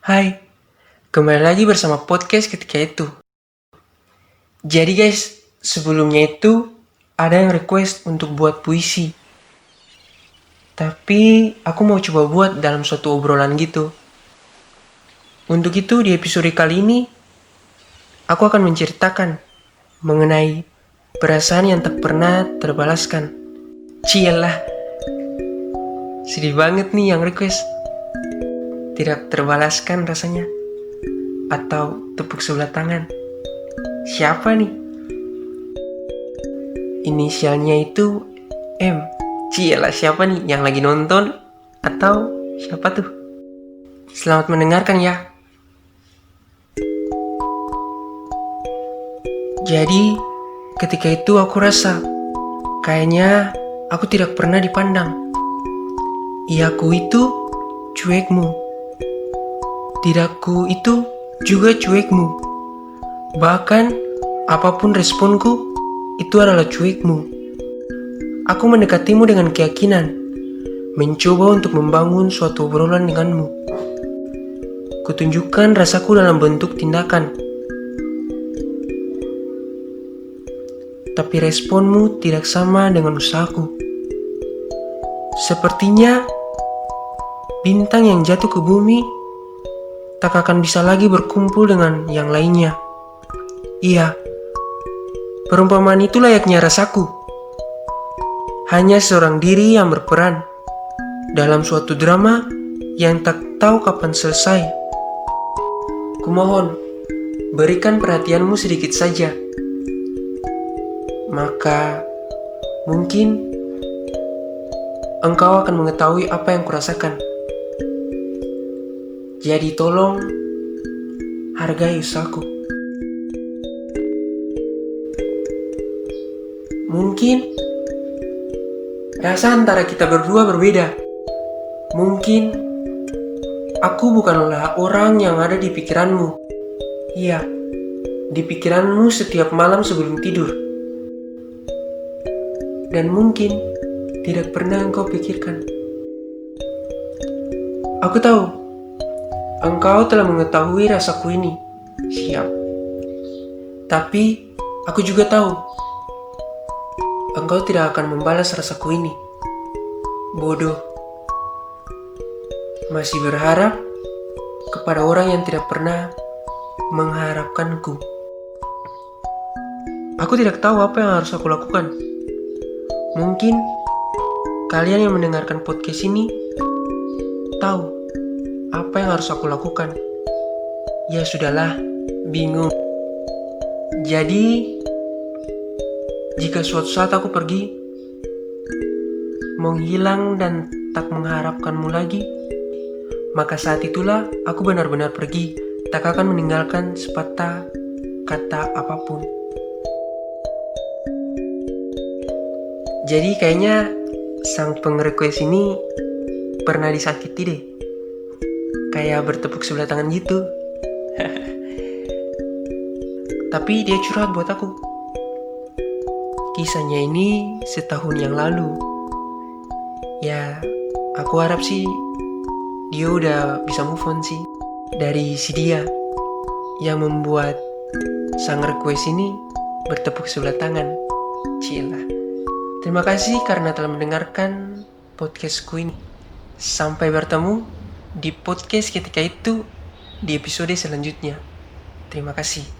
[0.00, 0.40] Hai,
[1.12, 3.04] kembali lagi bersama podcast ketika itu.
[4.64, 6.72] Jadi guys, sebelumnya itu
[7.20, 9.12] ada yang request untuk buat puisi.
[10.72, 13.92] Tapi aku mau coba buat dalam suatu obrolan gitu.
[15.52, 17.04] Untuk itu di episode kali ini,
[18.24, 19.36] aku akan menceritakan
[20.00, 20.64] mengenai
[21.20, 23.36] perasaan yang tak pernah terbalaskan.
[24.08, 24.64] Cielah,
[26.24, 27.79] sedih banget nih yang request
[29.00, 30.44] tidak terbalaskan rasanya.
[31.48, 33.08] Atau tepuk sebelah tangan.
[34.04, 34.68] Siapa nih?
[37.08, 38.20] Inisialnya itu
[38.76, 39.00] M.
[39.56, 41.32] Cielah siapa nih yang lagi nonton?
[41.80, 42.28] Atau
[42.60, 43.08] siapa tuh?
[44.12, 45.16] Selamat mendengarkan ya.
[49.64, 50.12] Jadi
[50.76, 52.04] ketika itu aku rasa
[52.84, 53.56] kayaknya
[53.88, 55.32] aku tidak pernah dipandang.
[56.52, 57.22] Iyaku itu
[57.96, 58.69] cuekmu
[60.00, 61.04] Tidakku itu
[61.44, 62.40] juga cuekmu.
[63.36, 63.84] Bahkan
[64.48, 65.60] apa pun responku,
[66.16, 67.28] itu adalah cuekmu.
[68.48, 70.08] Aku mendekatimu dengan keyakinan,
[70.96, 73.44] mencoba untuk membangun suatu obrolan denganmu.
[75.04, 77.36] Kutunjukkan rasaku dalam bentuk tindakan.
[81.12, 83.68] Tapi responmu tidak sama dengan usahaku.
[85.44, 86.24] Sepertinya
[87.60, 89.19] bintang yang jatuh ke bumi
[90.20, 92.76] tak akan bisa lagi berkumpul dengan yang lainnya.
[93.80, 94.12] Iya,
[95.48, 97.08] perumpamaan itu layaknya rasaku.
[98.68, 100.44] Hanya seorang diri yang berperan
[101.32, 102.44] dalam suatu drama
[103.00, 104.60] yang tak tahu kapan selesai.
[106.20, 106.76] Kumohon,
[107.56, 109.32] berikan perhatianmu sedikit saja.
[111.32, 112.04] Maka,
[112.84, 113.40] mungkin
[115.24, 117.29] engkau akan mengetahui apa yang kurasakan.
[119.40, 120.20] Jadi tolong
[121.56, 122.44] hargai usahaku.
[126.92, 127.48] Mungkin
[129.24, 130.92] rasa antara kita berdua berbeda.
[131.96, 132.52] Mungkin
[133.80, 136.36] aku bukanlah orang yang ada di pikiranmu.
[137.16, 137.40] Iya,
[138.36, 140.52] di pikiranmu setiap malam sebelum tidur.
[142.92, 143.56] Dan mungkin
[144.20, 145.64] tidak pernah engkau pikirkan.
[148.04, 148.59] Aku tahu
[149.60, 151.52] Engkau telah mengetahui rasaku ini.
[152.08, 152.48] Siap.
[153.92, 154.56] Tapi,
[154.88, 155.52] aku juga tahu.
[157.36, 159.12] Engkau tidak akan membalas rasaku ini.
[160.32, 160.80] Bodoh.
[162.88, 163.76] Masih berharap
[164.72, 166.08] kepada orang yang tidak pernah
[166.96, 168.00] mengharapkanku.
[170.24, 171.92] Aku tidak tahu apa yang harus aku lakukan.
[173.12, 173.60] Mungkin
[174.72, 176.32] kalian yang mendengarkan podcast ini
[177.60, 177.99] tahu
[178.70, 179.90] apa yang harus aku lakukan?
[181.10, 181.74] Ya sudahlah,
[182.30, 182.70] bingung.
[184.06, 184.78] Jadi,
[186.38, 187.66] jika suatu saat aku pergi,
[189.58, 192.22] menghilang dan tak mengharapkanmu lagi,
[193.34, 195.58] maka saat itulah aku benar-benar pergi,
[195.90, 197.66] tak akan meninggalkan sepatah
[198.30, 199.20] kata apa pun.
[203.10, 203.90] Jadi kayaknya
[204.54, 205.74] sang pengerequest ini
[206.62, 207.60] pernah disakiti deh
[208.90, 210.44] kayak bertepuk sebelah tangan gitu.
[213.50, 214.70] Tapi dia curhat buat aku.
[216.54, 218.78] Kisahnya ini setahun yang lalu.
[220.22, 220.62] Ya,
[221.18, 221.82] aku harap sih
[222.94, 224.38] dia udah bisa move on sih
[224.98, 225.86] dari si dia
[226.82, 227.54] yang membuat
[228.46, 229.34] sang request ini
[229.90, 230.94] bertepuk sebelah tangan.
[231.58, 232.02] Cila.
[232.86, 234.82] Terima kasih karena telah mendengarkan
[235.18, 235.94] podcastku ini.
[236.60, 237.79] Sampai bertemu
[238.14, 239.70] di podcast ketika itu
[240.20, 241.46] di episode selanjutnya.
[242.10, 242.79] Terima kasih.